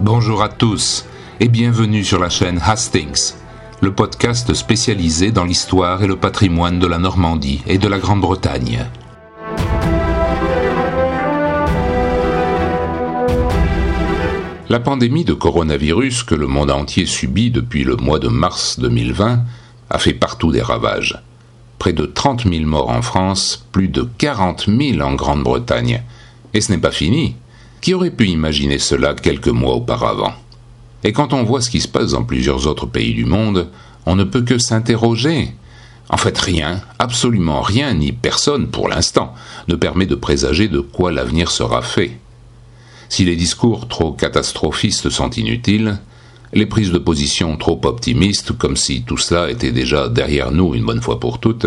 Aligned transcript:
Bonjour 0.00 0.44
à 0.44 0.48
tous 0.48 1.06
et 1.40 1.48
bienvenue 1.48 2.04
sur 2.04 2.20
la 2.20 2.30
chaîne 2.30 2.60
Hastings, 2.64 3.32
le 3.80 3.92
podcast 3.92 4.54
spécialisé 4.54 5.32
dans 5.32 5.42
l'histoire 5.42 6.04
et 6.04 6.06
le 6.06 6.14
patrimoine 6.14 6.78
de 6.78 6.86
la 6.86 6.98
Normandie 6.98 7.62
et 7.66 7.78
de 7.78 7.88
la 7.88 7.98
Grande-Bretagne. 7.98 8.86
La 14.68 14.78
pandémie 14.78 15.24
de 15.24 15.34
coronavirus 15.34 16.22
que 16.22 16.36
le 16.36 16.46
monde 16.46 16.70
entier 16.70 17.04
subit 17.04 17.50
depuis 17.50 17.82
le 17.82 17.96
mois 17.96 18.20
de 18.20 18.28
mars 18.28 18.78
2020 18.78 19.40
a 19.90 19.98
fait 19.98 20.14
partout 20.14 20.52
des 20.52 20.62
ravages. 20.62 21.20
Près 21.80 21.92
de 21.92 22.06
30 22.06 22.44
000 22.48 22.66
morts 22.66 22.90
en 22.90 23.02
France, 23.02 23.66
plus 23.72 23.88
de 23.88 24.08
40 24.18 24.66
000 24.68 25.00
en 25.00 25.14
Grande-Bretagne. 25.14 26.04
Et 26.54 26.60
ce 26.60 26.70
n'est 26.70 26.78
pas 26.78 26.92
fini. 26.92 27.34
Qui 27.80 27.94
aurait 27.94 28.10
pu 28.10 28.26
imaginer 28.28 28.78
cela 28.78 29.14
quelques 29.14 29.48
mois 29.48 29.74
auparavant? 29.74 30.32
Et 31.04 31.12
quand 31.12 31.32
on 31.32 31.44
voit 31.44 31.60
ce 31.60 31.70
qui 31.70 31.80
se 31.80 31.88
passe 31.88 32.12
dans 32.12 32.24
plusieurs 32.24 32.66
autres 32.66 32.86
pays 32.86 33.14
du 33.14 33.24
monde, 33.24 33.68
on 34.04 34.16
ne 34.16 34.24
peut 34.24 34.42
que 34.42 34.58
s'interroger. 34.58 35.52
En 36.10 36.16
fait, 36.16 36.36
rien, 36.38 36.80
absolument 36.98 37.60
rien, 37.60 37.94
ni 37.94 38.12
personne 38.12 38.68
pour 38.68 38.88
l'instant, 38.88 39.34
ne 39.68 39.76
permet 39.76 40.06
de 40.06 40.14
présager 40.14 40.68
de 40.68 40.80
quoi 40.80 41.12
l'avenir 41.12 41.50
sera 41.50 41.82
fait. 41.82 42.18
Si 43.08 43.24
les 43.24 43.36
discours 43.36 43.88
trop 43.88 44.12
catastrophistes 44.12 45.10
sont 45.10 45.30
inutiles, 45.30 45.98
les 46.52 46.66
prises 46.66 46.92
de 46.92 46.98
position 46.98 47.56
trop 47.56 47.80
optimistes, 47.84 48.52
comme 48.52 48.76
si 48.76 49.02
tout 49.02 49.18
cela 49.18 49.50
était 49.50 49.72
déjà 49.72 50.08
derrière 50.08 50.50
nous 50.50 50.74
une 50.74 50.84
bonne 50.84 51.02
fois 51.02 51.20
pour 51.20 51.38
toutes, 51.38 51.66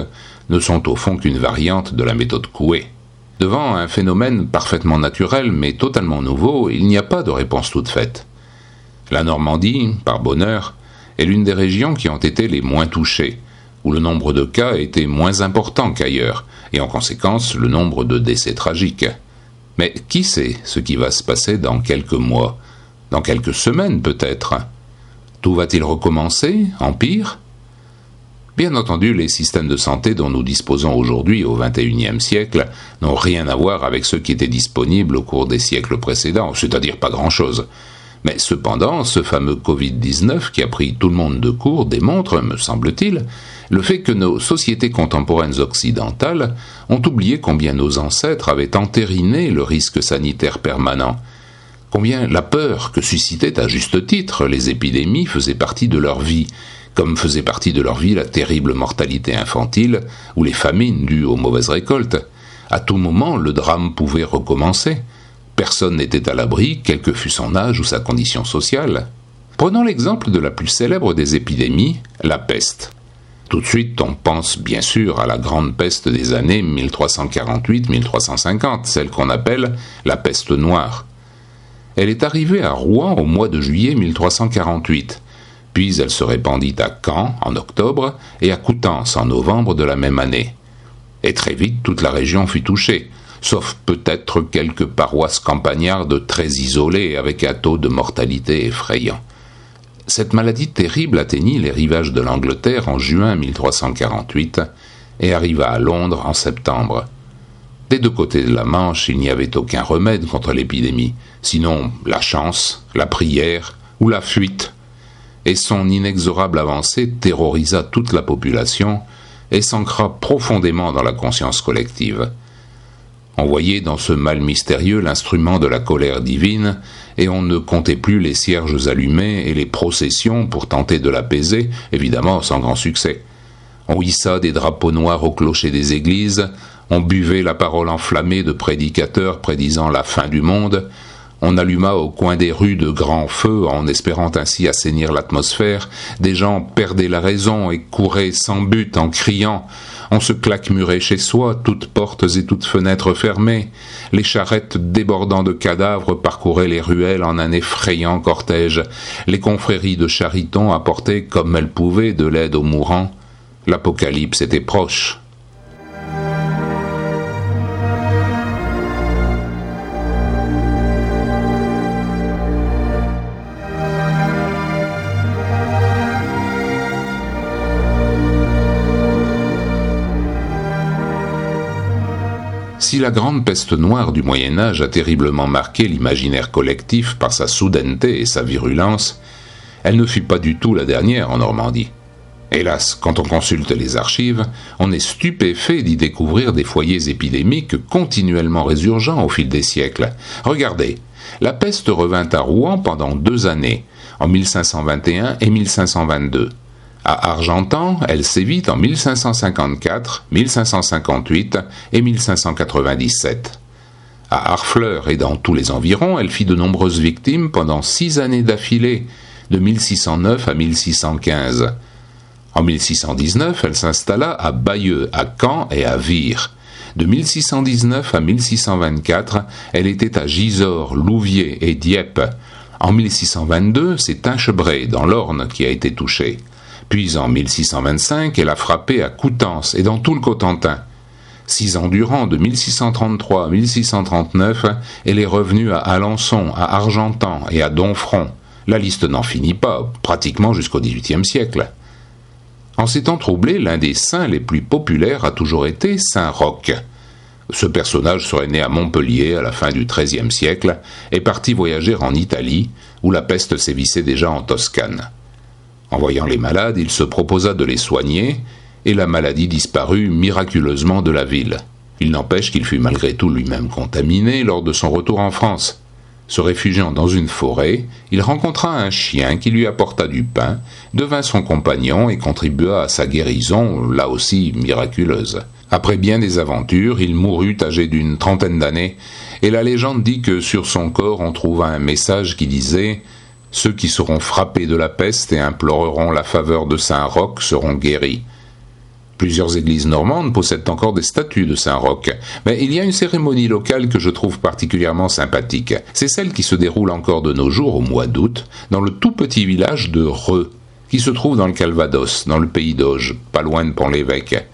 ne 0.49 0.59
sont 0.59 0.89
au 0.89 0.95
fond 0.95 1.17
qu'une 1.17 1.37
variante 1.37 1.93
de 1.93 2.03
la 2.03 2.15
méthode 2.15 2.47
Coué. 2.47 2.87
Devant 3.41 3.73
un 3.73 3.87
phénomène 3.87 4.45
parfaitement 4.45 4.99
naturel 4.99 5.51
mais 5.51 5.73
totalement 5.73 6.21
nouveau, 6.21 6.69
il 6.69 6.85
n'y 6.85 6.99
a 6.99 7.01
pas 7.01 7.23
de 7.23 7.31
réponse 7.31 7.71
toute 7.71 7.89
faite. 7.89 8.27
La 9.09 9.23
Normandie, 9.23 9.95
par 10.05 10.19
bonheur, 10.19 10.75
est 11.17 11.25
l'une 11.25 11.43
des 11.43 11.55
régions 11.55 11.95
qui 11.95 12.07
ont 12.07 12.17
été 12.19 12.47
les 12.47 12.61
moins 12.61 12.85
touchées, 12.85 13.39
où 13.83 13.91
le 13.91 13.99
nombre 13.99 14.31
de 14.31 14.45
cas 14.45 14.75
était 14.75 15.07
moins 15.07 15.41
important 15.41 15.91
qu'ailleurs, 15.91 16.45
et 16.71 16.81
en 16.81 16.87
conséquence 16.87 17.55
le 17.55 17.67
nombre 17.67 18.03
de 18.03 18.19
décès 18.19 18.53
tragiques. 18.53 19.09
Mais 19.79 19.95
qui 20.07 20.23
sait 20.23 20.57
ce 20.63 20.79
qui 20.79 20.95
va 20.95 21.09
se 21.09 21.23
passer 21.23 21.57
dans 21.57 21.79
quelques 21.79 22.13
mois, 22.13 22.59
dans 23.09 23.23
quelques 23.23 23.55
semaines 23.55 24.03
peut-être? 24.03 24.53
Tout 25.41 25.55
va-t-il 25.55 25.83
recommencer, 25.83 26.67
en 26.79 26.93
pire? 26.93 27.39
Bien 28.57 28.75
entendu, 28.75 29.13
les 29.13 29.29
systèmes 29.29 29.69
de 29.69 29.77
santé 29.77 30.13
dont 30.13 30.29
nous 30.29 30.43
disposons 30.43 30.93
aujourd'hui 30.93 31.45
au 31.45 31.55
XXIe 31.55 32.19
siècle 32.19 32.67
n'ont 33.01 33.15
rien 33.15 33.47
à 33.47 33.55
voir 33.55 33.85
avec 33.85 34.03
ceux 34.03 34.19
qui 34.19 34.33
étaient 34.33 34.47
disponibles 34.47 35.15
au 35.15 35.21
cours 35.21 35.47
des 35.47 35.57
siècles 35.57 35.97
précédents, 35.97 36.53
c'est-à-dire 36.53 36.97
pas 36.97 37.09
grand-chose. 37.09 37.67
Mais 38.23 38.37
cependant, 38.37 39.03
ce 39.03 39.23
fameux 39.23 39.55
Covid-19 39.55 40.51
qui 40.51 40.61
a 40.61 40.67
pris 40.67 40.95
tout 40.95 41.09
le 41.09 41.15
monde 41.15 41.39
de 41.39 41.49
court 41.49 41.85
démontre, 41.85 42.41
me 42.41 42.57
semble-t-il, 42.57 43.25
le 43.69 43.81
fait 43.81 44.01
que 44.01 44.11
nos 44.11 44.37
sociétés 44.37 44.91
contemporaines 44.91 45.59
occidentales 45.59 46.55
ont 46.89 47.01
oublié 47.07 47.39
combien 47.39 47.73
nos 47.73 47.97
ancêtres 47.97 48.49
avaient 48.49 48.75
entériné 48.75 49.49
le 49.49 49.63
risque 49.63 50.03
sanitaire 50.03 50.59
permanent, 50.59 51.15
combien 51.91 52.27
la 52.27 52.41
peur 52.41 52.91
que 52.91 53.01
suscitaient 53.01 53.59
à 53.59 53.67
juste 53.67 54.07
titre 54.07 54.47
les 54.47 54.71
épidémies 54.71 55.27
faisait 55.27 55.53
partie 55.53 55.87
de 55.87 55.99
leur 55.99 56.21
vie, 56.21 56.47
comme 56.95 57.17
faisait 57.17 57.43
partie 57.43 57.73
de 57.73 57.81
leur 57.81 57.99
vie 57.99 58.15
la 58.15 58.25
terrible 58.25 58.73
mortalité 58.73 59.35
infantile 59.35 60.01
ou 60.35 60.43
les 60.43 60.53
famines 60.53 61.05
dues 61.05 61.25
aux 61.25 61.35
mauvaises 61.35 61.69
récoltes. 61.69 62.17
À 62.69 62.79
tout 62.79 62.97
moment, 62.97 63.37
le 63.37 63.53
drame 63.53 63.93
pouvait 63.93 64.23
recommencer. 64.23 64.97
Personne 65.55 65.97
n'était 65.97 66.27
à 66.29 66.33
l'abri, 66.33 66.81
quel 66.83 67.01
que 67.01 67.13
fût 67.13 67.29
son 67.29 67.55
âge 67.55 67.79
ou 67.79 67.83
sa 67.83 67.99
condition 67.99 68.43
sociale. 68.45 69.05
Prenons 69.57 69.83
l'exemple 69.83 70.31
de 70.31 70.39
la 70.39 70.49
plus 70.49 70.67
célèbre 70.67 71.13
des 71.13 71.35
épidémies, 71.35 71.99
la 72.23 72.39
peste. 72.39 72.93
Tout 73.49 73.59
de 73.59 73.65
suite, 73.65 73.99
on 73.99 74.13
pense 74.13 74.57
bien 74.57 74.79
sûr 74.79 75.19
à 75.19 75.27
la 75.27 75.37
grande 75.37 75.75
peste 75.75 76.07
des 76.07 76.33
années 76.33 76.63
1348-1350, 76.63 78.85
celle 78.85 79.09
qu'on 79.09 79.29
appelle 79.29 79.75
la 80.05 80.15
peste 80.15 80.51
noire. 80.51 81.05
Elle 81.95 82.09
est 82.09 82.23
arrivée 82.23 82.61
à 82.61 82.71
Rouen 82.71 83.13
au 83.13 83.25
mois 83.25 83.49
de 83.49 83.59
juillet 83.59 83.95
1348, 83.95 85.21
puis 85.73 85.99
elle 85.99 86.09
se 86.09 86.23
répandit 86.23 86.75
à 86.79 86.89
Caen 87.05 87.35
en 87.41 87.55
octobre 87.55 88.17
et 88.41 88.51
à 88.51 88.57
Coutances 88.57 89.17
en 89.17 89.25
novembre 89.25 89.75
de 89.75 89.83
la 89.83 89.95
même 89.95 90.19
année. 90.19 90.55
Et 91.23 91.33
très 91.33 91.53
vite 91.53 91.83
toute 91.83 92.01
la 92.01 92.11
région 92.11 92.47
fut 92.47 92.63
touchée, 92.63 93.09
sauf 93.41 93.77
peut-être 93.85 94.41
quelques 94.41 94.85
paroisses 94.85 95.39
campagnardes 95.39 96.25
très 96.27 96.47
isolées 96.47 97.17
avec 97.17 97.43
un 97.43 97.53
taux 97.53 97.77
de 97.77 97.87
mortalité 97.87 98.65
effrayant. 98.65 99.19
Cette 100.07 100.33
maladie 100.33 100.67
terrible 100.67 101.19
atteignit 101.19 101.59
les 101.59 101.71
rivages 101.71 102.11
de 102.11 102.21
l'Angleterre 102.21 102.89
en 102.89 102.99
juin 102.99 103.35
1348 103.35 104.61
et 105.19 105.33
arriva 105.33 105.69
à 105.69 105.79
Londres 105.79 106.23
en 106.25 106.33
septembre. 106.33 107.05
Des 107.91 107.99
deux 107.99 108.09
côtés 108.09 108.43
de 108.43 108.53
la 108.53 108.63
Manche, 108.63 109.09
il 109.09 109.17
n'y 109.17 109.29
avait 109.29 109.57
aucun 109.57 109.83
remède 109.83 110.25
contre 110.25 110.53
l'épidémie, 110.53 111.13
sinon 111.41 111.91
la 112.05 112.21
chance, 112.21 112.85
la 112.95 113.05
prière 113.05 113.77
ou 113.99 114.07
la 114.07 114.21
fuite 114.21 114.71
et 115.43 115.55
son 115.55 115.89
inexorable 115.89 116.59
avancée 116.59 117.09
terrorisa 117.09 117.83
toute 117.83 118.13
la 118.13 118.21
population 118.21 119.01
et 119.51 119.61
s'ancra 119.61 120.21
profondément 120.21 120.93
dans 120.93 121.03
la 121.03 121.11
conscience 121.11 121.59
collective. 121.59 122.31
On 123.37 123.45
voyait 123.45 123.81
dans 123.81 123.97
ce 123.97 124.13
mal 124.13 124.39
mystérieux 124.39 125.01
l'instrument 125.01 125.59
de 125.59 125.67
la 125.67 125.79
colère 125.79 126.21
divine, 126.21 126.79
et 127.17 127.27
on 127.27 127.41
ne 127.41 127.57
comptait 127.57 127.97
plus 127.97 128.21
les 128.21 128.35
cierges 128.35 128.87
allumés 128.87 129.43
et 129.47 129.53
les 129.53 129.65
processions 129.65 130.47
pour 130.47 130.67
tenter 130.67 130.99
de 130.99 131.09
l'apaiser, 131.09 131.69
évidemment 131.91 132.41
sans 132.41 132.59
grand 132.59 132.75
succès. 132.75 133.25
On 133.89 134.01
hissa 134.01 134.39
des 134.39 134.53
drapeaux 134.53 134.93
noirs 134.93 135.25
au 135.25 135.31
clocher 135.31 135.71
des 135.71 135.91
églises, 135.91 136.49
on 136.91 136.99
buvait 136.99 137.41
la 137.41 137.55
parole 137.55 137.89
enflammée 137.89 138.43
de 138.43 138.51
prédicateurs 138.51 139.39
prédisant 139.39 139.89
la 139.89 140.03
fin 140.03 140.27
du 140.27 140.41
monde, 140.41 140.89
on 141.43 141.57
alluma 141.57 141.95
au 141.95 142.09
coin 142.09 142.35
des 142.35 142.51
rues 142.51 142.75
de 142.75 142.91
grands 142.91 143.27
feux 143.27 143.65
en 143.65 143.87
espérant 143.87 144.29
ainsi 144.35 144.67
assainir 144.67 145.11
l'atmosphère. 145.11 145.89
Des 146.19 146.35
gens 146.35 146.61
perdaient 146.61 147.07
la 147.07 147.19
raison 147.19 147.71
et 147.71 147.79
couraient 147.79 148.31
sans 148.31 148.61
but 148.61 148.95
en 148.95 149.09
criant. 149.09 149.65
On 150.11 150.19
se 150.19 150.33
claquemurait 150.33 150.99
chez 150.99 151.17
soi, 151.17 151.59
toutes 151.63 151.87
portes 151.87 152.25
et 152.35 152.45
toutes 152.45 152.65
fenêtres 152.65 153.15
fermées. 153.15 153.71
Les 154.11 154.23
charrettes 154.23 154.77
débordant 154.77 155.41
de 155.41 155.51
cadavres 155.51 156.13
parcouraient 156.13 156.67
les 156.67 156.81
ruelles 156.81 157.23
en 157.23 157.39
un 157.39 157.51
effrayant 157.51 158.19
cortège. 158.19 158.83
Les 159.25 159.39
confréries 159.39 159.97
de 159.97 160.07
Chariton 160.07 160.71
apportaient, 160.71 161.23
comme 161.23 161.55
elles 161.55 161.71
pouvaient, 161.71 162.13
de 162.13 162.27
l'aide 162.27 162.53
aux 162.53 162.61
mourants. 162.61 163.11
L'apocalypse 163.65 164.41
était 164.41 164.59
proche. 164.59 165.20
Si 182.91 182.99
la 182.99 183.09
grande 183.09 183.45
peste 183.45 183.71
noire 183.71 184.11
du 184.11 184.21
Moyen 184.21 184.59
Âge 184.59 184.81
a 184.81 184.89
terriblement 184.89 185.47
marqué 185.47 185.87
l'imaginaire 185.87 186.51
collectif 186.51 187.15
par 187.15 187.31
sa 187.31 187.47
soudaineté 187.47 188.19
et 188.19 188.25
sa 188.25 188.43
virulence, 188.43 189.21
elle 189.83 189.95
ne 189.95 190.05
fut 190.05 190.23
pas 190.23 190.39
du 190.39 190.57
tout 190.57 190.75
la 190.75 190.83
dernière 190.83 191.31
en 191.31 191.37
Normandie. 191.37 191.89
Hélas, 192.51 192.97
quand 192.99 193.17
on 193.17 193.23
consulte 193.23 193.71
les 193.71 193.95
archives, 193.95 194.43
on 194.77 194.91
est 194.91 194.99
stupéfait 194.99 195.83
d'y 195.83 195.95
découvrir 195.95 196.51
des 196.51 196.65
foyers 196.65 197.07
épidémiques 197.07 197.77
continuellement 197.87 198.65
résurgents 198.65 199.23
au 199.23 199.29
fil 199.29 199.47
des 199.47 199.63
siècles. 199.63 200.11
Regardez, 200.43 200.97
la 201.39 201.53
peste 201.53 201.87
revint 201.87 202.27
à 202.33 202.41
Rouen 202.41 202.77
pendant 202.77 203.15
deux 203.15 203.47
années, 203.47 203.85
en 204.19 204.27
1521 204.27 205.37
et 205.39 205.49
1522. 205.49 206.49
À 207.03 207.31
Argentan, 207.31 207.99
elle 208.07 208.23
sévit 208.23 208.61
en 208.67 208.75
1554, 208.75 210.25
1558 210.31 211.57
et 211.93 212.01
1597. 212.01 213.59
À 214.29 214.53
Harfleur 214.53 215.09
et 215.09 215.17
dans 215.17 215.35
tous 215.35 215.55
les 215.55 215.71
environs, 215.71 216.19
elle 216.19 216.29
fit 216.29 216.45
de 216.45 216.55
nombreuses 216.55 216.99
victimes 216.99 217.49
pendant 217.49 217.81
six 217.81 218.19
années 218.19 218.43
d'affilée, 218.43 219.07
de 219.49 219.57
1609 219.57 220.47
à 220.47 220.53
1615. 220.53 221.73
En 222.53 222.63
1619, 222.63 223.63
elle 223.63 223.75
s'installa 223.75 224.31
à 224.31 224.51
Bayeux, 224.51 225.09
à 225.11 225.25
Caen 225.25 225.67
et 225.71 225.85
à 225.85 225.97
Vire. 225.97 226.53
De 226.95 227.05
1619 227.05 228.13
à 228.13 228.19
1624, 228.19 229.39
elle 229.73 229.87
était 229.87 230.17
à 230.19 230.27
Gisors, 230.27 230.95
Louviers 230.95 231.69
et 231.69 231.73
Dieppe. 231.73 232.21
En 232.79 232.91
1622, 232.91 233.97
c'est 233.97 234.21
Tinchebray, 234.21 234.87
dans 234.87 235.05
l'Orne, 235.05 235.47
qui 235.47 235.65
a 235.65 235.69
été 235.69 235.93
touchée. 235.93 236.37
Puis 236.91 237.15
en 237.15 237.29
1625, 237.29 238.37
elle 238.37 238.49
a 238.49 238.57
frappé 238.57 239.01
à 239.01 239.07
Coutances 239.07 239.75
et 239.75 239.81
dans 239.81 239.97
tout 239.97 240.13
le 240.13 240.19
Cotentin. 240.19 240.79
Six 241.47 241.77
ans 241.77 241.87
durant, 241.87 242.27
de 242.27 242.35
1633 242.35 243.45
à 243.45 243.47
1639, 243.47 244.65
elle 245.05 245.17
est 245.17 245.25
revenue 245.25 245.71
à 245.71 245.77
Alençon, 245.77 246.51
à 246.53 246.75
Argentan 246.75 247.45
et 247.49 247.61
à 247.61 247.69
Donfront. 247.69 248.31
La 248.67 248.77
liste 248.77 249.05
n'en 249.05 249.23
finit 249.23 249.53
pas, 249.53 249.89
pratiquement 250.01 250.51
jusqu'au 250.51 250.81
XVIIIe 250.81 251.23
siècle. 251.23 251.71
En 252.75 252.87
ces 252.87 253.03
temps 253.03 253.17
troublés, 253.17 253.57
l'un 253.57 253.77
des 253.77 253.93
saints 253.93 254.27
les 254.27 254.41
plus 254.41 254.61
populaires 254.61 255.23
a 255.23 255.31
toujours 255.31 255.67
été 255.67 255.97
Saint 255.97 256.29
Roch. 256.29 256.73
Ce 257.51 257.67
personnage 257.67 258.27
serait 258.27 258.47
né 258.47 258.61
à 258.61 258.67
Montpellier 258.67 259.35
à 259.35 259.41
la 259.41 259.53
fin 259.53 259.69
du 259.69 259.85
XIIIe 259.85 260.29
siècle 260.29 260.77
et 261.13 261.21
parti 261.21 261.53
voyager 261.53 261.95
en 261.95 262.13
Italie, 262.13 262.69
où 263.01 263.11
la 263.11 263.21
peste 263.21 263.55
sévissait 263.55 264.03
déjà 264.03 264.29
en 264.29 264.41
Toscane. 264.41 265.09
En 265.91 265.99
voyant 265.99 266.25
les 266.25 266.37
malades, 266.37 266.77
il 266.77 266.89
se 266.89 267.03
proposa 267.03 267.53
de 267.53 267.65
les 267.65 267.77
soigner, 267.77 268.37
et 268.85 268.93
la 268.93 269.07
maladie 269.07 269.47
disparut 269.47 270.09
miraculeusement 270.09 271.01
de 271.01 271.11
la 271.11 271.25
ville. 271.25 271.57
Il 271.99 272.11
n'empêche 272.11 272.51
qu'il 272.51 272.65
fut 272.65 272.79
malgré 272.79 273.13
tout 273.13 273.29
lui-même 273.29 273.67
contaminé 273.67 274.43
lors 274.43 274.63
de 274.63 274.73
son 274.73 274.89
retour 274.89 275.19
en 275.19 275.31
France. 275.31 275.81
Se 276.27 276.39
réfugiant 276.39 276.93
dans 276.93 277.09
une 277.09 277.27
forêt, 277.27 277.85
il 278.11 278.21
rencontra 278.21 278.81
un 278.81 278.89
chien 278.89 279.35
qui 279.35 279.51
lui 279.51 279.67
apporta 279.67 280.07
du 280.07 280.23
pain, 280.23 280.61
devint 280.93 281.21
son 281.21 281.43
compagnon 281.43 282.09
et 282.09 282.17
contribua 282.17 282.83
à 282.83 282.87
sa 282.87 283.05
guérison, 283.05 283.89
là 283.89 284.07
aussi 284.07 284.53
miraculeuse. 284.55 285.41
Après 285.69 285.97
bien 285.97 286.19
des 286.19 286.39
aventures, 286.39 287.01
il 287.01 287.15
mourut 287.15 287.57
âgé 287.61 287.87
d'une 287.87 288.17
trentaine 288.17 288.59
d'années, 288.59 288.95
et 289.41 289.49
la 289.49 289.61
légende 289.61 290.03
dit 290.03 290.21
que 290.21 290.39
sur 290.39 290.67
son 290.67 290.89
corps 290.89 291.19
on 291.19 291.33
trouva 291.33 291.67
un 291.67 291.79
message 291.79 292.37
qui 292.37 292.47
disait 292.47 293.01
Ceux 293.51 293.73
qui 293.73 293.89
seront 293.89 294.19
frappés 294.19 294.65
de 294.65 294.77
la 294.77 294.89
peste 294.89 295.33
et 295.33 295.39
imploreront 295.39 296.11
la 296.11 296.23
faveur 296.23 296.65
de 296.65 296.77
Saint 296.77 297.03
Roch 297.03 297.41
seront 297.41 297.73
guéris. 297.73 298.23
Plusieurs 299.17 299.55
églises 299.55 299.85
normandes 299.85 300.33
possèdent 300.33 300.67
encore 300.69 300.93
des 300.93 301.03
statues 301.03 301.45
de 301.45 301.53
Saint 301.53 301.75
Roch, 301.75 302.09
mais 302.45 302.57
il 302.63 302.73
y 302.73 302.79
a 302.79 302.83
une 302.83 302.91
cérémonie 302.91 303.47
locale 303.47 303.87
que 303.87 303.99
je 303.99 304.09
trouve 304.09 304.39
particulièrement 304.39 305.09
sympathique. 305.09 305.75
C'est 305.93 306.07
celle 306.07 306.33
qui 306.33 306.41
se 306.41 306.55
déroule 306.55 306.89
encore 306.89 307.21
de 307.21 307.33
nos 307.33 307.51
jours 307.51 307.75
au 307.75 307.81
mois 307.81 308.07
d'août, 308.07 308.47
dans 308.71 308.81
le 308.81 308.89
tout 308.89 309.11
petit 309.11 309.45
village 309.45 309.91
de 309.91 310.01
Reux, 310.01 310.51
qui 310.89 310.99
se 310.99 311.11
trouve 311.11 311.37
dans 311.37 311.45
le 311.45 311.53
Calvados, 311.53 312.27
dans 312.27 312.39
le 312.39 312.47
pays 312.47 312.73
d'Auge, 312.73 313.15
pas 313.31 313.43
loin 313.43 313.63
de 313.63 313.73
Pont-l'Évêque. 313.73 314.47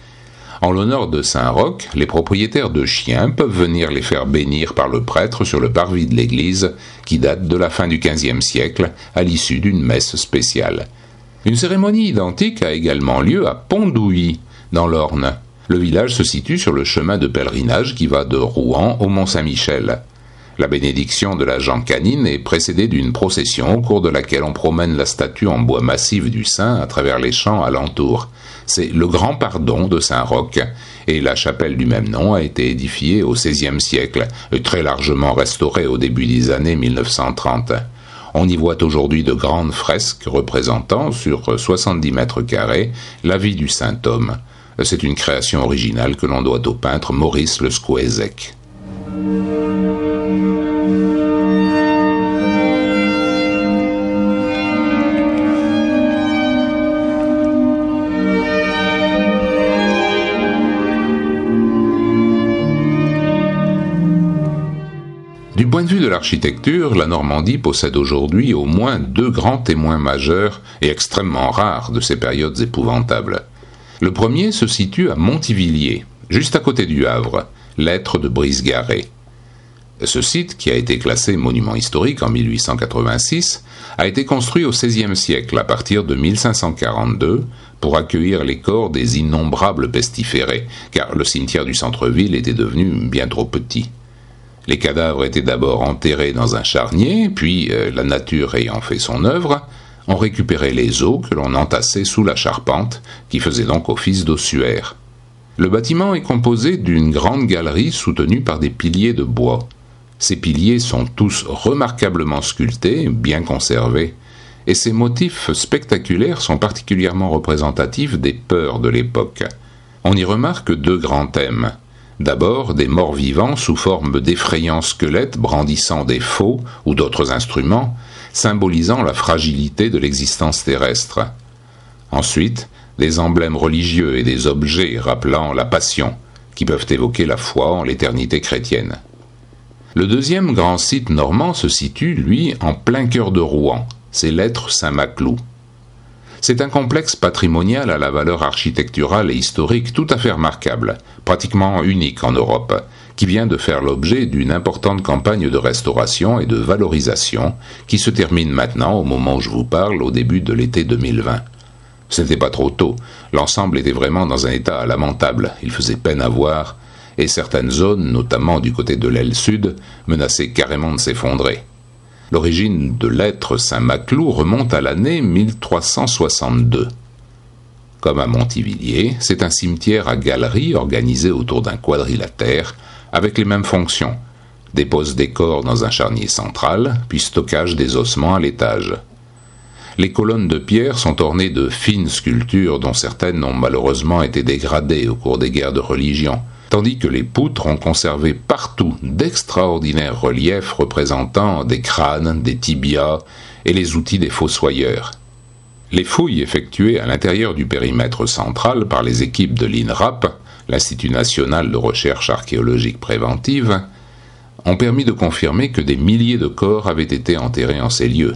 En 0.62 0.72
l'honneur 0.72 1.08
de 1.08 1.22
Saint 1.22 1.50
Roch, 1.50 1.88
les 1.94 2.08
propriétaires 2.08 2.72
de 2.72 2.86
chiens 2.86 3.30
peuvent 3.30 3.52
venir 3.52 3.92
les 3.92 4.02
faire 4.02 4.26
bénir 4.26 4.74
par 4.74 4.88
le 4.88 5.04
prêtre 5.04 5.46
sur 5.46 5.60
le 5.60 5.72
parvis 5.72 6.08
de 6.08 6.16
l'église, 6.16 6.74
qui 7.06 7.20
date 7.20 7.48
de 7.48 7.58
la 7.58 7.70
fin 7.70 7.88
du 7.88 8.00
XVe 8.00 8.42
siècle, 8.42 8.92
à 9.16 9.24
l'issue 9.24 9.60
d'une 9.60 9.82
messe 9.82 10.16
spéciale. 10.16 10.88
Une 11.46 11.56
cérémonie 11.56 12.10
identique 12.10 12.64
a 12.64 12.72
également 12.72 13.22
lieu 13.22 13.48
à 13.48 13.56
Pondouilly, 13.56 14.40
dans 14.74 14.88
l'Orne. 14.88 15.38
Le 15.68 15.78
village 15.78 16.16
se 16.16 16.24
situe 16.24 16.58
sur 16.58 16.72
le 16.72 16.84
chemin 16.84 17.18
de 17.18 17.28
pèlerinage 17.28 17.94
qui 17.94 18.08
va 18.08 18.26
de 18.26 18.38
Rouen 18.38 18.98
au 19.00 19.10
Mont-Saint-Michel. 19.10 20.02
La 20.60 20.68
bénédiction 20.68 21.36
de 21.36 21.46
la 21.46 21.60
Canine 21.86 22.26
est 22.26 22.40
précédée 22.40 22.88
d'une 22.88 23.14
procession 23.14 23.76
au 23.76 23.82
cours 23.82 24.02
de 24.02 24.10
laquelle 24.10 24.44
on 24.44 24.54
promène 24.54 24.98
la 24.98 25.06
statue 25.06 25.46
en 25.46 25.60
bois 25.60 25.82
massif 25.82 26.32
du 26.32 26.46
saint 26.46 26.78
à 26.78 26.88
travers 26.88 27.20
les 27.20 27.32
champs 27.32 27.64
alentours. 27.64 28.30
C'est 28.66 28.92
le 28.92 29.06
grand 29.06 29.36
pardon 29.36 29.88
de 29.88 30.00
Saint-Roch, 30.00 30.58
et 31.06 31.22
la 31.22 31.36
chapelle 31.36 31.78
du 31.78 31.86
même 31.86 32.10
nom 32.10 32.34
a 32.34 32.42
été 32.42 32.72
édifiée 32.72 33.22
au 33.22 33.34
XVIe 33.34 33.80
siècle, 33.80 34.28
très 34.64 34.82
largement 34.82 35.34
restaurée 35.34 35.86
au 35.86 36.00
début 36.00 36.26
des 36.26 36.50
années 36.50 36.76
1930. 36.76 37.74
On 38.34 38.50
y 38.50 38.58
voit 38.58 38.82
aujourd'hui 38.82 39.24
de 39.24 39.34
grandes 39.34 39.74
fresques 39.74 40.24
représentant, 40.26 41.12
sur 41.12 41.60
70 41.60 42.12
mètres 42.12 42.42
carrés, 42.42 42.92
la 43.24 43.38
vie 43.38 43.56
du 43.56 43.68
saint 43.68 44.00
homme. 44.08 44.38
C'est 44.82 45.04
une 45.04 45.16
création 45.16 45.64
originale 45.64 46.16
que 46.16 46.26
l'on 46.26 46.42
doit 46.42 46.68
au 46.68 46.74
peintre 46.74 47.14
Maurice 47.14 47.62
Le. 47.62 47.70
Point 65.78 65.84
de 65.84 65.90
vue 65.90 66.00
de 66.00 66.08
l'architecture, 66.08 66.96
la 66.96 67.06
Normandie 67.06 67.60
possède 67.60 67.98
aujourd'hui 67.98 68.52
au 68.56 68.66
moins 68.66 68.98
deux 68.98 69.30
grands 69.30 69.60
témoins 69.60 70.00
majeurs 70.00 70.64
et 70.82 70.90
extrêmement 70.90 71.52
rares 71.52 71.92
de 71.92 72.00
ces 72.00 72.16
périodes 72.16 72.60
épouvantables. 72.60 73.44
Le 74.02 74.12
premier 74.12 74.52
se 74.52 74.66
situe 74.66 75.12
à 75.12 75.16
Montivilliers, 75.16 76.04
juste 76.32 76.56
à 76.56 76.62
côté 76.62 76.88
du 76.88 77.06
Havre, 77.06 77.46
lettre 77.78 78.18
de 78.18 78.28
Brice-Garré. 78.28 79.06
Ce 80.04 80.20
site, 80.24 80.58
qui 80.58 80.72
a 80.72 80.74
été 80.74 80.98
classé 80.98 81.38
monument 81.38 81.76
historique 81.76 82.24
en 82.24 82.30
1886, 82.30 83.64
a 84.00 84.08
été 84.08 84.26
construit 84.26 84.66
au 84.66 84.72
XVIe 84.72 85.16
siècle 85.16 85.60
à 85.60 85.64
partir 85.64 86.04
de 86.04 86.16
1542 86.16 87.46
pour 87.82 87.98
accueillir 87.98 88.44
les 88.44 88.62
corps 88.62 88.90
des 88.90 89.20
innombrables 89.20 89.92
pestiférés, 89.92 90.66
car 90.90 91.16
le 91.16 91.24
cimetière 91.24 91.66
du 91.66 91.76
centre-ville 91.76 92.34
était 92.34 92.56
devenu 92.56 92.86
bien 93.08 93.28
trop 93.28 93.46
petit. 93.46 93.92
Les 94.68 94.80
cadavres 94.80 95.24
étaient 95.24 95.42
d'abord 95.42 95.82
enterrés 95.82 96.34
dans 96.34 96.56
un 96.56 96.64
charnier, 96.64 97.30
puis, 97.30 97.70
euh, 97.72 97.90
la 97.92 98.04
nature 98.04 98.56
ayant 98.56 98.82
fait 98.82 99.00
son 99.00 99.24
œuvre, 99.24 99.66
on 100.08 100.16
récupérait 100.16 100.72
les 100.72 101.04
eaux 101.04 101.20
que 101.20 101.36
l'on 101.36 101.56
entassait 101.56 102.06
sous 102.06 102.24
la 102.24 102.36
charpente, 102.36 103.02
qui 103.30 103.40
faisait 103.40 103.66
donc 103.66 103.90
office 103.90 104.26
d'ossuaire. 104.26 104.96
Le 105.58 105.70
bâtiment 105.70 106.14
est 106.14 106.22
composé 106.22 106.78
d'une 106.78 107.12
grande 107.12 107.48
galerie 107.48 107.92
soutenue 107.92 108.42
par 108.42 108.60
des 108.60 108.70
piliers 108.70 109.14
de 109.14 109.24
bois. 109.24 109.68
Ces 110.20 110.36
piliers 110.36 110.80
sont 110.80 111.06
tous 111.06 111.46
remarquablement 111.48 112.42
sculptés, 112.42 113.10
bien 113.10 113.42
conservés, 113.42 114.16
et 114.68 114.74
ces 114.74 114.92
motifs 114.92 115.52
spectaculaires 115.54 116.42
sont 116.42 116.58
particulièrement 116.58 117.30
représentatifs 117.30 118.18
des 118.18 118.34
peurs 118.34 118.80
de 118.80 118.90
l'époque. 118.90 119.44
On 120.04 120.14
y 120.14 120.26
remarque 120.26 120.74
deux 120.74 120.98
grands 120.98 121.28
thèmes. 121.28 121.72
D'abord, 122.20 122.74
des 122.74 122.88
morts 122.88 123.14
vivants 123.14 123.56
sous 123.56 123.76
forme 123.76 124.20
d'effrayants 124.20 124.82
squelettes 124.82 125.38
brandissant 125.38 126.04
des 126.04 126.20
faux 126.20 126.60
ou 126.86 126.96
d'autres 126.96 127.32
instruments, 127.32 127.96
symbolisant 128.34 129.04
la 129.04 129.14
fragilité 129.14 129.90
de 129.90 130.00
l'existence 130.00 130.64
terrestre. 130.64 131.28
Ensuite, 132.12 132.70
des 132.98 133.20
emblèmes 133.20 133.56
religieux 133.56 134.18
et 134.18 134.24
des 134.24 134.48
objets 134.48 134.98
rappelant 135.00 135.54
la 135.54 135.66
passion, 135.66 136.16
qui 136.56 136.66
peuvent 136.66 136.88
évoquer 136.90 137.26
la 137.26 137.38
foi 137.38 137.72
en 137.72 137.84
l'éternité 137.84 138.42
chrétienne. 138.42 138.98
Le 139.94 140.08
deuxième 140.08 140.54
grand 140.54 140.78
site 140.78 141.10
normand 141.10 141.54
se 141.54 141.70
situe, 141.70 142.16
lui, 142.16 142.56
en 142.62 142.74
plein 142.74 143.06
cœur 143.06 143.32
de 143.32 143.40
Rouen, 143.40 143.88
c'est 144.12 144.32
l'être 144.32 144.72
Saint-Maclou. 144.72 145.38
C'est 146.48 146.62
un 146.62 146.70
complexe 146.70 147.18
patrimonial 147.18 147.90
à 147.90 147.98
la 147.98 148.10
valeur 148.10 148.42
architecturale 148.42 149.32
et 149.32 149.36
historique 149.36 149.92
tout 149.92 150.08
à 150.10 150.18
fait 150.18 150.32
remarquable, 150.32 150.98
pratiquement 151.26 151.84
unique 151.84 152.24
en 152.24 152.32
Europe, 152.32 152.86
qui 153.18 153.26
vient 153.26 153.48
de 153.48 153.58
faire 153.58 153.82
l'objet 153.82 154.28
d'une 154.28 154.54
importante 154.54 155.04
campagne 155.04 155.50
de 155.50 155.58
restauration 155.58 156.40
et 156.40 156.46
de 156.46 156.56
valorisation 156.56 157.56
qui 157.86 158.00
se 158.00 158.10
termine 158.10 158.50
maintenant 158.50 158.94
au 158.94 159.04
moment 159.04 159.36
où 159.36 159.42
je 159.42 159.50
vous 159.50 159.66
parle 159.66 160.02
au 160.02 160.10
début 160.10 160.40
de 160.40 160.54
l'été 160.54 160.86
2020. 160.86 161.42
Ce 162.08 162.22
n'était 162.22 162.38
pas 162.38 162.50
trop 162.50 162.70
tôt, 162.70 162.96
l'ensemble 163.34 163.78
était 163.80 163.92
vraiment 163.92 164.26
dans 164.26 164.48
un 164.48 164.52
état 164.52 164.86
lamentable, 164.86 165.52
il 165.64 165.72
faisait 165.72 165.98
peine 165.98 166.22
à 166.22 166.30
voir, 166.30 166.78
et 167.18 167.28
certaines 167.28 167.72
zones, 167.72 168.10
notamment 168.10 168.62
du 168.62 168.72
côté 168.72 168.96
de 168.96 169.10
l'aile 169.10 169.36
sud, 169.36 169.76
menaçaient 170.08 170.52
carrément 170.52 170.94
de 170.94 171.00
s'effondrer. 171.02 171.66
L'origine 172.30 172.98
de 172.98 173.08
l'être 173.08 173.56
Saint-Maclou 173.56 174.32
remonte 174.32 174.74
à 174.74 174.82
l'année 174.82 175.22
1362. 175.22 176.90
Comme 178.02 178.20
à 178.20 178.28
Montivilliers, 178.28 179.16
c'est 179.20 179.44
un 179.44 179.50
cimetière 179.50 180.10
à 180.10 180.18
galeries 180.18 180.76
organisé 180.76 181.32
autour 181.32 181.62
d'un 181.62 181.78
quadrilatère 181.78 182.76
avec 183.14 183.38
les 183.38 183.46
mêmes 183.46 183.64
fonctions. 183.64 184.18
Dépose 184.74 185.16
des 185.16 185.32
corps 185.32 185.64
dans 185.64 185.86
un 185.86 185.90
charnier 185.90 186.28
central, 186.28 187.00
puis 187.08 187.20
stockage 187.20 187.78
des 187.78 187.96
ossements 187.96 188.36
à 188.36 188.40
l'étage. 188.42 188.94
Les 189.98 190.12
colonnes 190.12 190.50
de 190.50 190.60
pierre 190.60 191.00
sont 191.00 191.22
ornées 191.22 191.50
de 191.50 191.70
fines 191.70 192.10
sculptures 192.10 192.80
dont 192.80 192.94
certaines 192.94 193.44
ont 193.46 193.54
malheureusement 193.54 194.22
été 194.22 194.44
dégradées 194.44 195.08
au 195.08 195.16
cours 195.16 195.38
des 195.38 195.50
guerres 195.50 195.74
de 195.74 195.80
religion, 195.80 196.42
tandis 196.70 196.98
que 196.98 197.08
les 197.08 197.24
poutres 197.24 197.68
ont 197.68 197.78
conservé 197.78 198.34
partout 198.34 198.96
d'extraordinaires 199.02 200.20
reliefs 200.20 200.74
représentant 200.74 201.64
des 201.64 201.82
crânes, 201.82 202.42
des 202.42 202.58
tibias 202.58 203.20
et 203.66 203.74
les 203.74 203.96
outils 203.96 204.20
des 204.20 204.30
fossoyeurs. 204.30 205.12
Les 205.92 206.04
fouilles 206.04 206.42
effectuées 206.42 207.00
à 207.00 207.06
l'intérieur 207.06 207.54
du 207.54 207.66
périmètre 207.66 208.26
central 208.26 208.86
par 208.86 209.04
les 209.04 209.24
équipes 209.24 209.58
de 209.58 209.66
l'INRAP 209.66 210.38
l'Institut 210.70 211.10
national 211.10 211.72
de 211.72 211.78
recherche 211.78 212.30
archéologique 212.30 213.00
préventive, 213.00 213.82
ont 214.66 214.76
permis 214.76 215.06
de 215.06 215.12
confirmer 215.12 215.72
que 215.72 215.82
des 215.82 215.96
milliers 215.96 216.38
de 216.38 216.48
corps 216.48 216.88
avaient 216.88 217.04
été 217.04 217.38
enterrés 217.38 217.80
en 217.80 217.90
ces 217.90 218.10
lieux. 218.10 218.36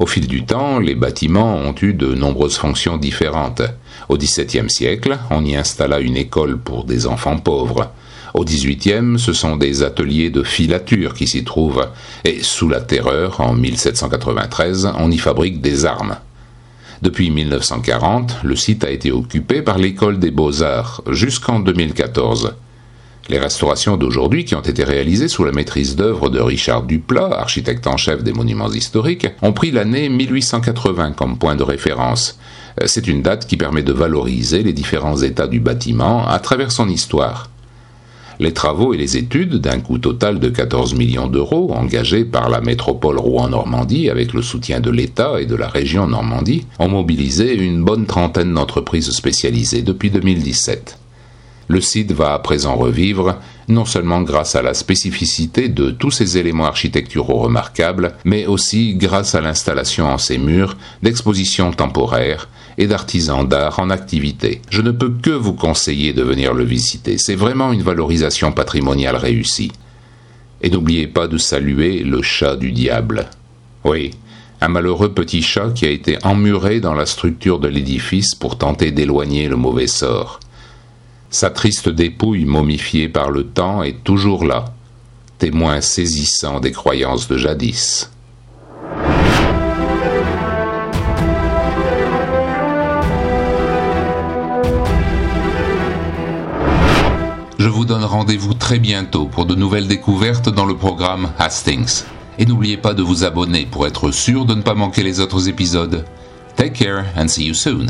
Au 0.00 0.06
fil 0.06 0.26
du 0.26 0.44
temps, 0.44 0.80
les 0.80 0.96
bâtiments 0.96 1.54
ont 1.54 1.74
eu 1.80 1.94
de 1.94 2.14
nombreuses 2.14 2.56
fonctions 2.56 2.96
différentes. 2.96 3.62
Au 4.08 4.18
XVIIe 4.18 4.68
siècle, 4.68 5.18
on 5.30 5.44
y 5.44 5.54
installa 5.54 6.00
une 6.00 6.16
école 6.16 6.58
pour 6.58 6.84
des 6.84 7.06
enfants 7.06 7.38
pauvres. 7.38 7.92
Au 8.34 8.44
XVIIIe, 8.44 9.18
ce 9.18 9.32
sont 9.32 9.54
des 9.54 9.84
ateliers 9.84 10.30
de 10.30 10.42
filature 10.42 11.14
qui 11.14 11.28
s'y 11.28 11.44
trouvent, 11.44 11.86
et 12.24 12.42
sous 12.42 12.68
la 12.68 12.80
Terreur, 12.80 13.40
en 13.40 13.54
1793, 13.54 14.90
on 14.98 15.12
y 15.12 15.18
fabrique 15.18 15.60
des 15.60 15.86
armes. 15.86 16.16
Depuis 17.00 17.30
1940, 17.30 18.38
le 18.42 18.56
site 18.56 18.82
a 18.82 18.90
été 18.90 19.12
occupé 19.12 19.62
par 19.62 19.78
l'école 19.78 20.18
des 20.18 20.32
beaux-arts 20.32 21.02
jusqu'en 21.10 21.60
2014. 21.60 22.54
Les 23.30 23.38
restaurations 23.38 23.96
d'aujourd'hui, 23.96 24.44
qui 24.44 24.54
ont 24.54 24.60
été 24.60 24.84
réalisées 24.84 25.28
sous 25.28 25.44
la 25.44 25.52
maîtrise 25.52 25.96
d'œuvre 25.96 26.28
de 26.28 26.40
Richard 26.40 26.82
Duplat, 26.82 27.30
architecte 27.32 27.86
en 27.86 27.96
chef 27.96 28.22
des 28.22 28.34
monuments 28.34 28.70
historiques, 28.70 29.28
ont 29.40 29.54
pris 29.54 29.70
l'année 29.70 30.10
1880 30.10 31.12
comme 31.12 31.38
point 31.38 31.56
de 31.56 31.62
référence. 31.62 32.38
Euh, 32.82 32.84
c'est 32.86 33.08
une 33.08 33.22
date 33.22 33.46
qui 33.46 33.56
permet 33.56 33.82
de 33.82 33.94
valoriser 33.94 34.62
les 34.62 34.74
différents 34.74 35.16
états 35.16 35.46
du 35.46 35.58
bâtiment 35.58 36.28
à 36.28 36.38
travers 36.38 36.70
son 36.70 36.86
histoire. 36.86 37.48
Les 38.40 38.52
travaux 38.52 38.92
et 38.92 38.98
les 38.98 39.16
études, 39.16 39.54
d'un 39.54 39.80
coût 39.80 39.98
total 39.98 40.38
de 40.38 40.50
14 40.50 40.94
millions 40.94 41.28
d'euros, 41.28 41.72
engagés 41.72 42.26
par 42.26 42.50
la 42.50 42.60
métropole 42.60 43.18
Rouen-Normandie 43.18 44.10
avec 44.10 44.34
le 44.34 44.42
soutien 44.42 44.80
de 44.80 44.90
l'État 44.90 45.40
et 45.40 45.46
de 45.46 45.54
la 45.54 45.68
région 45.68 46.06
Normandie, 46.08 46.66
ont 46.78 46.88
mobilisé 46.88 47.54
une 47.54 47.82
bonne 47.84 48.04
trentaine 48.04 48.52
d'entreprises 48.52 49.12
spécialisées 49.12 49.82
depuis 49.82 50.10
2017 50.10 50.98
le 51.68 51.80
site 51.80 52.12
va 52.12 52.34
à 52.34 52.38
présent 52.38 52.76
revivre, 52.76 53.38
non 53.68 53.84
seulement 53.84 54.22
grâce 54.22 54.54
à 54.54 54.62
la 54.62 54.74
spécificité 54.74 55.68
de 55.68 55.90
tous 55.90 56.10
ces 56.10 56.36
éléments 56.38 56.66
architecturaux 56.66 57.38
remarquables, 57.38 58.14
mais 58.24 58.46
aussi 58.46 58.94
grâce 58.94 59.34
à 59.34 59.40
l'installation 59.40 60.06
en 60.06 60.18
ses 60.18 60.38
murs 60.38 60.76
d'expositions 61.02 61.72
temporaires 61.72 62.48
et 62.76 62.86
d'artisans 62.86 63.46
d'art 63.46 63.78
en 63.78 63.90
activité. 63.90 64.60
Je 64.70 64.82
ne 64.82 64.90
peux 64.90 65.10
que 65.10 65.30
vous 65.30 65.54
conseiller 65.54 66.12
de 66.12 66.22
venir 66.22 66.54
le 66.54 66.64
visiter, 66.64 67.18
c'est 67.18 67.36
vraiment 67.36 67.72
une 67.72 67.82
valorisation 67.82 68.52
patrimoniale 68.52 69.16
réussie. 69.16 69.72
Et 70.62 70.70
n'oubliez 70.70 71.06
pas 71.06 71.28
de 71.28 71.38
saluer 71.38 72.02
le 72.02 72.22
chat 72.22 72.56
du 72.56 72.72
diable. 72.72 73.28
Oui, 73.84 74.12
un 74.60 74.68
malheureux 74.68 75.12
petit 75.12 75.42
chat 75.42 75.70
qui 75.74 75.84
a 75.84 75.90
été 75.90 76.16
emmuré 76.24 76.80
dans 76.80 76.94
la 76.94 77.04
structure 77.04 77.58
de 77.58 77.68
l'édifice 77.68 78.34
pour 78.34 78.56
tenter 78.56 78.92
d'éloigner 78.92 79.46
le 79.46 79.56
mauvais 79.56 79.86
sort. 79.86 80.40
Sa 81.34 81.50
triste 81.50 81.88
dépouille 81.88 82.44
momifiée 82.44 83.08
par 83.08 83.32
le 83.32 83.42
temps 83.42 83.82
est 83.82 84.04
toujours 84.04 84.44
là, 84.44 84.66
témoin 85.38 85.80
saisissant 85.80 86.60
des 86.60 86.70
croyances 86.70 87.26
de 87.26 87.36
jadis. 87.36 88.08
Je 97.58 97.68
vous 97.68 97.84
donne 97.84 98.04
rendez-vous 98.04 98.54
très 98.54 98.78
bientôt 98.78 99.26
pour 99.26 99.44
de 99.44 99.56
nouvelles 99.56 99.88
découvertes 99.88 100.50
dans 100.50 100.66
le 100.66 100.76
programme 100.76 101.32
Hastings. 101.40 102.04
Et 102.38 102.46
n'oubliez 102.46 102.76
pas 102.76 102.94
de 102.94 103.02
vous 103.02 103.24
abonner 103.24 103.66
pour 103.66 103.88
être 103.88 104.12
sûr 104.12 104.44
de 104.44 104.54
ne 104.54 104.62
pas 104.62 104.74
manquer 104.74 105.02
les 105.02 105.18
autres 105.18 105.48
épisodes. 105.48 106.04
Take 106.54 106.74
care 106.74 107.06
and 107.16 107.26
see 107.26 107.44
you 107.44 107.54
soon. 107.54 107.88